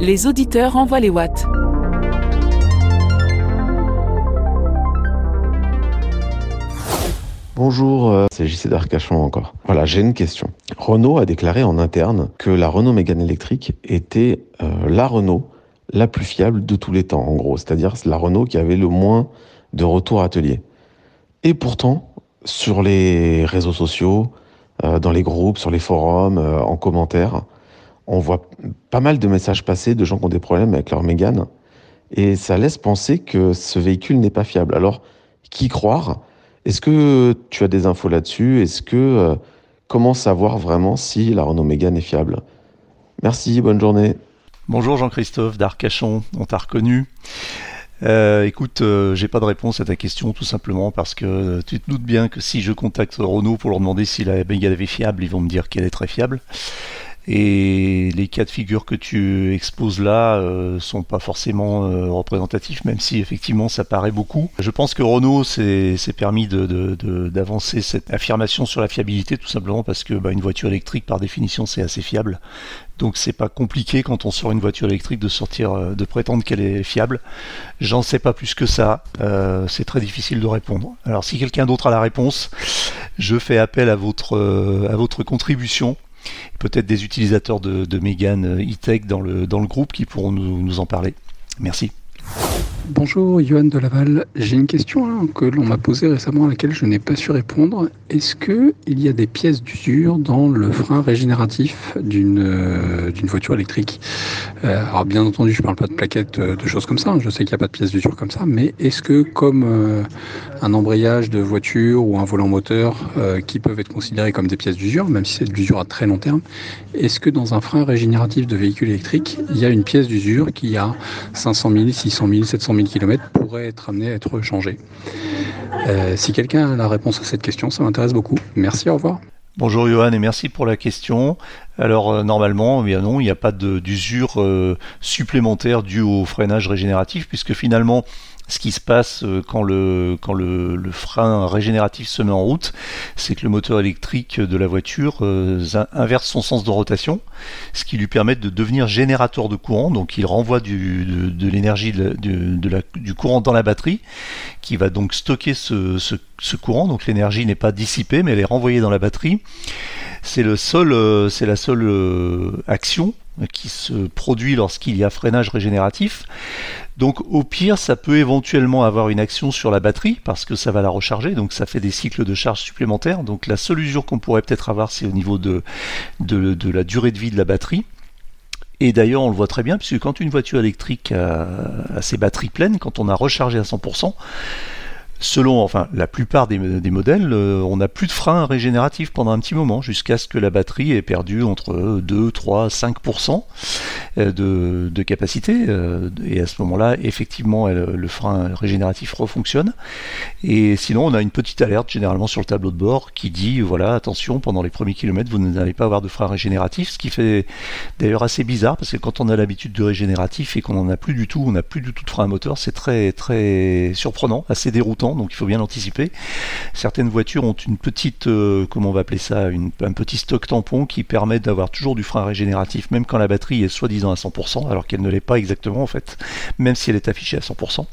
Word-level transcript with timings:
Les 0.00 0.26
auditeurs 0.26 0.76
envoient 0.76 1.00
les 1.00 1.10
watts. 1.10 1.46
Bonjour, 7.56 8.10
euh, 8.10 8.26
c'est 8.32 8.48
JC 8.48 8.66
d'Arcachon 8.66 9.14
encore. 9.14 9.54
Voilà, 9.64 9.84
j'ai 9.84 10.00
une 10.00 10.12
question. 10.12 10.50
Renault 10.76 11.18
a 11.18 11.24
déclaré 11.24 11.62
en 11.62 11.78
interne 11.78 12.30
que 12.36 12.50
la 12.50 12.68
Renault 12.68 12.92
Mégane 12.92 13.20
électrique 13.20 13.74
était 13.84 14.44
euh, 14.60 14.88
la 14.88 15.06
Renault 15.06 15.48
la 15.92 16.08
plus 16.08 16.24
fiable 16.24 16.66
de 16.66 16.74
tous 16.74 16.90
les 16.90 17.04
temps, 17.04 17.22
en 17.22 17.36
gros. 17.36 17.56
C'est-à-dire 17.56 17.94
la 18.06 18.16
Renault 18.16 18.44
qui 18.44 18.58
avait 18.58 18.76
le 18.76 18.88
moins 18.88 19.28
de 19.72 19.84
retours 19.84 20.22
atelier. 20.22 20.62
Et 21.44 21.54
pourtant, 21.54 22.10
sur 22.44 22.82
les 22.82 23.44
réseaux 23.44 23.72
sociaux, 23.72 24.32
euh, 24.82 24.98
dans 24.98 25.12
les 25.12 25.22
groupes, 25.22 25.58
sur 25.58 25.70
les 25.70 25.78
forums, 25.78 26.38
en 26.38 26.76
commentaire, 26.76 27.44
on 28.06 28.18
voit 28.18 28.42
pas 28.90 29.00
mal 29.00 29.18
de 29.18 29.28
messages 29.28 29.64
passer 29.64 29.94
de 29.94 30.04
gens 30.04 30.18
qui 30.18 30.24
ont 30.24 30.28
des 30.28 30.40
problèmes 30.40 30.74
avec 30.74 30.90
leur 30.90 31.02
Mégane. 31.02 31.46
Et 32.12 32.36
ça 32.36 32.58
laisse 32.58 32.78
penser 32.78 33.18
que 33.18 33.52
ce 33.52 33.78
véhicule 33.78 34.20
n'est 34.20 34.30
pas 34.30 34.44
fiable. 34.44 34.74
Alors, 34.74 35.02
qui 35.50 35.68
croire? 35.68 36.20
Est-ce 36.64 36.80
que 36.80 37.34
tu 37.50 37.64
as 37.64 37.68
des 37.68 37.86
infos 37.86 38.08
là-dessus? 38.08 38.62
Est-ce 38.62 38.82
que 38.82 38.96
euh, 38.96 39.34
comment 39.88 40.14
savoir 40.14 40.58
vraiment 40.58 40.96
si 40.96 41.32
la 41.34 41.42
Renault 41.42 41.64
Mégane 41.64 41.96
est 41.96 42.02
fiable? 42.02 42.40
Merci, 43.22 43.60
bonne 43.60 43.80
journée. 43.80 44.16
Bonjour 44.68 44.96
Jean-Christophe 44.96 45.58
d'Arcachon, 45.58 46.22
on 46.38 46.46
t'a 46.46 46.56
reconnu. 46.56 47.06
Euh, 48.02 48.44
écoute, 48.44 48.80
euh, 48.80 49.14
j'ai 49.14 49.28
pas 49.28 49.40
de 49.40 49.44
réponse 49.44 49.80
à 49.80 49.84
ta 49.84 49.94
question 49.94 50.32
tout 50.32 50.44
simplement 50.44 50.90
parce 50.90 51.14
que 51.14 51.60
tu 51.66 51.80
te 51.80 51.90
doutes 51.90 52.02
bien 52.02 52.28
que 52.28 52.40
si 52.40 52.60
je 52.60 52.72
contacte 52.72 53.16
Renault 53.18 53.56
pour 53.56 53.70
leur 53.70 53.78
demander 53.78 54.04
si 54.04 54.24
la 54.24 54.42
Mégane 54.44 54.72
est 54.72 54.86
fiable, 54.86 55.22
ils 55.22 55.30
vont 55.30 55.40
me 55.40 55.48
dire 55.48 55.68
qu'elle 55.68 55.84
est 55.84 55.90
très 55.90 56.06
fiable. 56.06 56.40
Et 57.26 58.10
les 58.14 58.28
cas 58.28 58.44
de 58.44 58.50
figure 58.50 58.84
que 58.84 58.94
tu 58.94 59.54
exposes 59.54 59.98
là 59.98 60.36
euh, 60.36 60.78
sont 60.78 61.02
pas 61.02 61.18
forcément 61.18 61.84
euh, 61.84 62.10
représentatifs, 62.10 62.84
même 62.84 63.00
si 63.00 63.18
effectivement 63.18 63.68
ça 63.68 63.84
paraît 63.84 64.10
beaucoup. 64.10 64.50
Je 64.58 64.70
pense 64.70 64.92
que 64.92 65.02
Renault 65.02 65.42
s'est 65.42 65.96
permis 66.16 66.46
d'avancer 66.46 67.76
de, 67.76 67.80
de, 67.80 67.84
cette 67.84 68.12
affirmation 68.12 68.66
sur 68.66 68.82
la 68.82 68.88
fiabilité 68.88 69.38
tout 69.38 69.48
simplement 69.48 69.82
parce 69.82 70.04
que 70.04 70.14
bah, 70.14 70.32
une 70.32 70.40
voiture 70.40 70.68
électrique 70.68 71.06
par 71.06 71.18
définition 71.18 71.64
c'est 71.64 71.82
assez 71.82 72.02
fiable. 72.02 72.40
Donc 72.98 73.16
c'est 73.16 73.32
pas 73.32 73.48
compliqué 73.48 74.02
quand 74.02 74.24
on 74.24 74.30
sort 74.30 74.52
une 74.52 74.60
voiture 74.60 74.86
électrique 74.86 75.18
de 75.18 75.28
sortir, 75.28 75.72
euh, 75.72 75.94
de 75.94 76.04
prétendre 76.04 76.44
qu'elle 76.44 76.60
est 76.60 76.82
fiable. 76.84 77.20
J'en 77.80 78.02
sais 78.02 78.20
pas 78.20 78.32
plus 78.32 78.54
que 78.54 78.66
ça. 78.66 79.02
Euh, 79.20 79.66
c'est 79.66 79.84
très 79.84 80.00
difficile 80.00 80.40
de 80.40 80.46
répondre. 80.46 80.94
Alors 81.04 81.24
si 81.24 81.38
quelqu'un 81.38 81.66
d'autre 81.66 81.88
a 81.88 81.90
la 81.90 82.00
réponse, 82.00 82.50
je 83.18 83.38
fais 83.38 83.58
appel 83.58 83.90
à 83.90 83.96
votre, 83.96 84.36
euh, 84.36 84.88
à 84.90 84.96
votre 84.96 85.24
contribution 85.24 85.96
peut-être 86.58 86.86
des 86.86 87.04
utilisateurs 87.04 87.60
de, 87.60 87.84
de 87.84 87.98
Megan 87.98 88.60
e-tech 88.60 89.02
dans 89.06 89.20
le, 89.20 89.46
dans 89.46 89.60
le 89.60 89.66
groupe 89.66 89.92
qui 89.92 90.04
pourront 90.04 90.32
nous, 90.32 90.62
nous 90.62 90.80
en 90.80 90.86
parler. 90.86 91.14
Merci. 91.58 91.92
Bonjour, 92.90 93.40
Johan 93.40 93.64
de 93.64 93.78
Laval. 93.78 94.26
J'ai 94.36 94.56
une 94.56 94.66
question 94.66 95.06
hein, 95.06 95.26
que 95.34 95.46
l'on 95.46 95.64
m'a 95.64 95.78
posée 95.78 96.06
récemment 96.06 96.44
à 96.44 96.48
laquelle 96.48 96.72
je 96.72 96.84
n'ai 96.84 96.98
pas 96.98 97.16
su 97.16 97.30
répondre. 97.30 97.88
Est-ce 98.10 98.36
qu'il 98.36 98.74
y 98.86 99.08
a 99.08 99.14
des 99.14 99.26
pièces 99.26 99.62
d'usure 99.62 100.18
dans 100.18 100.50
le 100.50 100.70
frein 100.70 101.00
régénératif 101.00 101.96
d'une 101.98 102.38
euh, 102.38 103.10
voiture 103.22 103.54
électrique? 103.54 104.02
Euh, 104.64 104.84
Alors 104.86 105.06
bien 105.06 105.24
entendu, 105.24 105.52
je 105.52 105.62
ne 105.62 105.64
parle 105.64 105.76
pas 105.76 105.86
de 105.86 105.94
plaquettes, 105.94 106.38
euh, 106.38 106.56
de 106.56 106.66
choses 106.66 106.84
comme 106.84 106.98
ça. 106.98 107.12
Hein. 107.12 107.20
Je 107.20 107.30
sais 107.30 107.46
qu'il 107.46 107.52
n'y 107.52 107.54
a 107.54 107.58
pas 107.58 107.68
de 107.68 107.72
pièces 107.72 107.90
d'usure 107.90 108.16
comme 108.16 108.30
ça. 108.30 108.44
Mais 108.44 108.74
est-ce 108.78 109.00
que 109.00 109.22
comme 109.22 110.04
un 110.60 110.74
embrayage 110.74 111.30
de 111.30 111.38
voiture 111.38 112.06
ou 112.06 112.18
un 112.18 112.24
volant 112.24 112.48
moteur 112.48 112.96
qui 113.46 113.60
peuvent 113.60 113.80
être 113.80 113.92
considérés 113.92 114.32
comme 114.32 114.46
des 114.46 114.58
pièces 114.58 114.76
d'usure, 114.76 115.08
même 115.08 115.24
si 115.24 115.36
c'est 115.36 115.44
de 115.46 115.54
l'usure 115.54 115.78
à 115.78 115.86
très 115.86 116.06
long 116.06 116.18
terme, 116.18 116.42
est-ce 116.92 117.18
que 117.18 117.30
dans 117.30 117.54
un 117.54 117.60
frein 117.62 117.84
régénératif 117.84 118.46
de 118.46 118.56
véhicule 118.56 118.90
électrique, 118.90 119.38
il 119.50 119.58
y 119.58 119.64
a 119.64 119.70
une 119.70 119.84
pièce 119.84 120.06
d'usure 120.06 120.52
qui 120.52 120.76
a 120.76 120.94
500 121.32 121.72
000, 121.72 121.88
600 121.88 122.28
000, 122.28 122.44
700 122.44 122.73
000 122.73 122.73
km 122.82 123.30
pourrait 123.30 123.68
être 123.68 123.88
amené 123.88 124.10
à 124.10 124.14
être 124.14 124.40
changé 124.40 124.78
euh, 125.88 126.16
Si 126.16 126.32
quelqu'un 126.32 126.72
a 126.72 126.76
la 126.76 126.88
réponse 126.88 127.20
à 127.20 127.24
cette 127.24 127.42
question, 127.42 127.70
ça 127.70 127.84
m'intéresse 127.84 128.12
beaucoup. 128.12 128.38
Merci, 128.56 128.90
au 128.90 128.94
revoir. 128.94 129.20
Bonjour 129.56 129.86
Johan 129.86 130.10
et 130.10 130.18
merci 130.18 130.48
pour 130.48 130.66
la 130.66 130.76
question. 130.76 131.38
Alors 131.78 132.12
euh, 132.12 132.22
normalement, 132.22 132.84
eh 132.86 132.96
non, 132.96 133.20
il 133.20 133.24
n'y 133.24 133.30
a 133.30 133.34
pas 133.34 133.52
d'usure 133.52 134.40
euh, 134.40 134.78
supplémentaire 135.00 135.82
due 135.82 136.02
au 136.02 136.24
freinage 136.24 136.68
régénératif 136.68 137.28
puisque 137.28 137.52
finalement 137.52 138.04
ce 138.46 138.58
qui 138.58 138.72
se 138.72 138.80
passe 138.80 139.24
euh, 139.24 139.42
quand 139.46 139.62
le, 139.62 140.18
frein 140.92 141.46
régénératif 141.46 142.06
se 142.08 142.22
met 142.22 142.30
en 142.30 142.44
route, 142.44 142.74
c'est 143.16 143.34
que 143.34 143.42
le 143.42 143.48
moteur 143.48 143.80
électrique 143.80 144.38
de 144.38 144.56
la 144.56 144.66
voiture 144.66 145.22
inverse 145.92 146.26
son 146.26 146.42
sens 146.42 146.62
de 146.62 146.70
rotation, 146.70 147.20
ce 147.72 147.84
qui 147.84 147.96
lui 147.96 148.06
permet 148.06 148.36
de 148.36 148.50
devenir 148.50 148.86
générateur 148.86 149.48
de 149.48 149.56
courant, 149.56 149.90
donc 149.90 150.18
il 150.18 150.26
renvoie 150.26 150.60
de, 150.60 151.48
l'énergie 151.48 151.92
du 151.92 153.14
courant 153.14 153.40
dans 153.40 153.54
la 153.54 153.62
batterie, 153.62 154.00
qui 154.60 154.76
va 154.76 154.90
donc 154.90 155.14
stocker 155.14 155.54
ce, 155.54 156.16
courant, 156.60 156.86
donc 156.86 157.06
l'énergie 157.06 157.46
n'est 157.46 157.54
pas 157.54 157.72
dissipée, 157.72 158.22
mais 158.22 158.32
elle 158.32 158.40
est 158.40 158.44
renvoyée 158.44 158.80
dans 158.80 158.90
la 158.90 158.98
batterie. 158.98 159.40
Euh, 160.38 161.28
c'est 161.28 161.46
la 161.46 161.56
seule 161.56 162.62
action 162.66 163.14
qui 163.52 163.68
se 163.68 164.06
produit 164.06 164.54
lorsqu'il 164.54 164.96
y 164.96 165.04
a 165.04 165.10
freinage 165.10 165.48
régénératif. 165.48 166.24
Donc 166.96 167.20
au 167.28 167.42
pire, 167.42 167.78
ça 167.78 167.96
peut 167.96 168.16
éventuellement 168.16 168.84
avoir 168.84 169.08
une 169.08 169.18
action 169.18 169.50
sur 169.50 169.70
la 169.70 169.80
batterie 169.80 170.20
parce 170.22 170.44
que 170.44 170.54
ça 170.54 170.70
va 170.70 170.82
la 170.82 170.88
recharger, 170.88 171.32
donc 171.32 171.52
ça 171.52 171.66
fait 171.66 171.80
des 171.80 171.90
cycles 171.90 172.24
de 172.24 172.34
charge 172.34 172.60
supplémentaires. 172.60 173.24
Donc 173.24 173.46
la 173.46 173.56
seule 173.56 173.80
usure 173.80 174.04
qu'on 174.04 174.20
pourrait 174.20 174.42
peut-être 174.42 174.68
avoir, 174.68 174.92
c'est 174.92 175.06
au 175.06 175.10
niveau 175.10 175.38
de, 175.38 175.62
la 176.20 176.84
durée 176.84 177.10
de 177.10 177.18
vie 177.18 177.30
de 177.30 177.36
la 177.36 177.44
batterie. 177.44 177.84
Et 178.80 178.92
d'ailleurs, 178.92 179.22
on 179.22 179.30
le 179.30 179.36
voit 179.36 179.46
très 179.46 179.62
bien, 179.62 179.78
puisque 179.78 179.98
quand 180.00 180.20
une 180.20 180.30
voiture 180.30 180.58
électrique 180.58 181.12
a 181.12 182.02
ses 182.02 182.16
batteries 182.16 182.48
pleines, 182.48 182.78
quand 182.78 182.98
on 182.98 183.08
a 183.08 183.14
rechargé 183.14 183.58
à 183.58 183.62
100%, 183.62 184.14
selon 185.20 185.60
enfin 185.60 185.88
la 185.94 186.06
plupart 186.06 186.46
des, 186.46 186.58
modèles, 186.58 187.32
euh, 187.32 187.60
on 187.62 187.78
n'a 187.78 187.88
plus 187.88 188.06
de 188.06 188.12
frein 188.12 188.46
régénératif 188.46 189.10
pendant 189.10 189.30
un 189.32 189.38
petit 189.38 189.54
moment, 189.54 189.82
jusqu'à 189.82 190.18
ce 190.18 190.28
que 190.28 190.38
la 190.38 190.50
batterie 190.50 190.92
ait 190.92 191.02
perdu 191.02 191.42
entre 191.42 192.00
2, 192.00 192.30
3, 192.30 192.68
5% 192.68 193.42
de, 194.16 194.90
de, 194.92 195.02
capacité. 195.02 195.64
Euh, 195.68 196.10
et 196.24 196.40
à 196.40 196.46
ce 196.46 196.60
moment-là, 196.62 196.96
effectivement, 197.02 197.68
le 197.68 198.08
frein 198.08 198.50
régénératif 198.54 199.12
refonctionne. 199.14 199.72
Et 200.42 200.76
sinon, 200.76 201.06
on 201.06 201.14
a 201.14 201.22
une 201.22 201.30
petite 201.30 201.62
alerte 201.62 201.90
généralement 201.90 202.26
sur 202.26 202.40
le 202.40 202.46
tableau 202.46 202.70
de 202.70 202.76
bord 202.76 203.12
qui 203.12 203.30
dit 203.30 203.60
voilà, 203.60 203.94
attention, 203.94 204.40
pendant 204.40 204.62
les 204.62 204.70
premiers 204.70 204.94
kilomètres, 204.94 205.30
vous 205.30 205.38
n'allez 205.38 205.72
pas 205.72 205.84
avoir 205.84 206.02
de 206.02 206.08
frein 206.08 206.26
régénératif, 206.26 206.90
ce 206.90 206.98
qui 206.98 207.10
fait 207.10 207.46
d'ailleurs 207.98 208.22
assez 208.22 208.44
bizarre 208.44 208.76
parce 208.76 208.90
que 208.90 208.96
quand 208.96 209.20
on 209.20 209.28
a 209.28 209.36
l'habitude 209.36 209.72
de 209.72 209.82
régénératif 209.82 210.56
et 210.56 210.60
qu'on 210.60 210.74
n'en 210.74 210.88
a 210.88 210.96
plus 210.96 211.14
du 211.14 211.26
tout, 211.26 211.42
on 211.46 211.52
n'a 211.52 211.62
plus 211.62 211.80
du 211.80 211.92
tout 211.92 212.04
de 212.04 212.10
frein 212.10 212.24
à 212.24 212.26
moteur, 212.26 212.58
c'est 212.58 212.72
très 212.72 213.12
très 213.12 213.92
surprenant, 213.94 214.44
assez 214.48 214.70
déroutant 214.70 215.03
donc 215.12 215.32
il 215.32 215.36
faut 215.36 215.46
bien 215.46 215.58
l'anticiper. 215.58 216.10
Certaines 216.72 217.08
voitures 217.08 217.44
ont 217.44 217.52
une 217.52 217.76
petite, 217.76 218.26
euh, 218.26 218.66
comment 218.68 218.90
on 218.90 218.92
va 218.92 219.00
appeler 219.00 219.18
ça, 219.18 219.48
un 219.48 219.92
petit 219.92 220.16
stock 220.16 220.46
tampon 220.46 220.86
qui 220.86 221.04
permet 221.04 221.38
d'avoir 221.38 221.70
toujours 221.70 221.94
du 221.94 222.02
frein 222.02 222.24
régénératif, 222.24 222.90
même 222.90 223.04
quand 223.04 223.18
la 223.18 223.28
batterie 223.28 223.62
est 223.62 223.68
soi-disant 223.68 224.10
à 224.10 224.14
100%, 224.14 224.70
alors 224.70 224.86
qu'elle 224.86 225.02
ne 225.02 225.10
l'est 225.10 225.20
pas 225.20 225.36
exactement 225.36 225.82
en 225.82 225.86
fait, 225.86 226.16
même 226.58 226.74
si 226.74 226.90
elle 226.90 226.96
est 226.96 227.08
affichée 227.08 227.36
à 227.36 227.40
100%. 227.40 227.86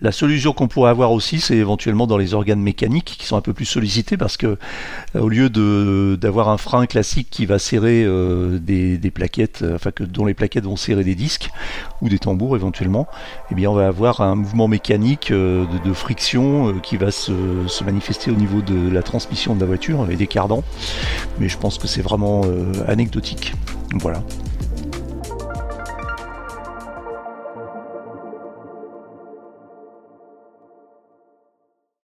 La 0.00 0.12
solution 0.12 0.52
qu'on 0.52 0.68
pourrait 0.68 0.90
avoir 0.90 1.12
aussi, 1.12 1.40
c'est 1.40 1.56
éventuellement 1.56 2.06
dans 2.06 2.16
les 2.16 2.34
organes 2.34 2.60
mécaniques 2.60 3.16
qui 3.18 3.26
sont 3.26 3.36
un 3.36 3.40
peu 3.40 3.52
plus 3.52 3.64
sollicités 3.64 4.16
parce 4.16 4.36
que 4.36 4.46
euh, 4.46 5.20
au 5.20 5.28
lieu 5.28 5.48
d'avoir 6.16 6.48
un 6.48 6.58
frein 6.58 6.86
classique 6.86 7.28
qui 7.30 7.46
va 7.46 7.58
serrer 7.58 8.04
euh, 8.04 8.58
des, 8.58 9.10
plaquettes, 9.10 9.62
euh, 9.62 9.74
enfin 9.74 9.90
que 9.90 10.04
dont 10.04 10.24
les 10.24 10.34
plaquettes 10.34 10.64
vont 10.64 10.76
serrer 10.76 11.04
des 11.04 11.14
disques 11.14 11.50
ou 12.02 12.08
des 12.08 12.18
tambours 12.18 12.56
éventuellement, 12.56 13.06
eh 13.50 13.54
bien 13.54 13.70
on 13.70 13.74
va 13.74 13.86
avoir 13.86 14.20
un 14.20 14.34
mouvement 14.34 14.68
mécanique 14.68 15.32
de, 15.32 15.92
friction 15.92 16.78
qui 16.80 16.96
va 16.96 17.10
se, 17.10 17.32
manifester 17.84 18.30
au 18.30 18.34
niveau 18.34 18.60
de 18.60 18.90
la 18.90 19.02
transmission 19.02 19.54
de 19.54 19.60
la 19.60 19.66
voiture 19.66 20.06
et 20.10 20.16
des 20.16 20.26
cardans. 20.26 20.62
Mais 21.38 21.48
je 21.48 21.58
pense 21.58 21.78
que 21.78 21.86
c'est 21.86 22.02
vraiment 22.02 22.42
anecdotique. 22.86 23.54
Voilà. 23.94 24.22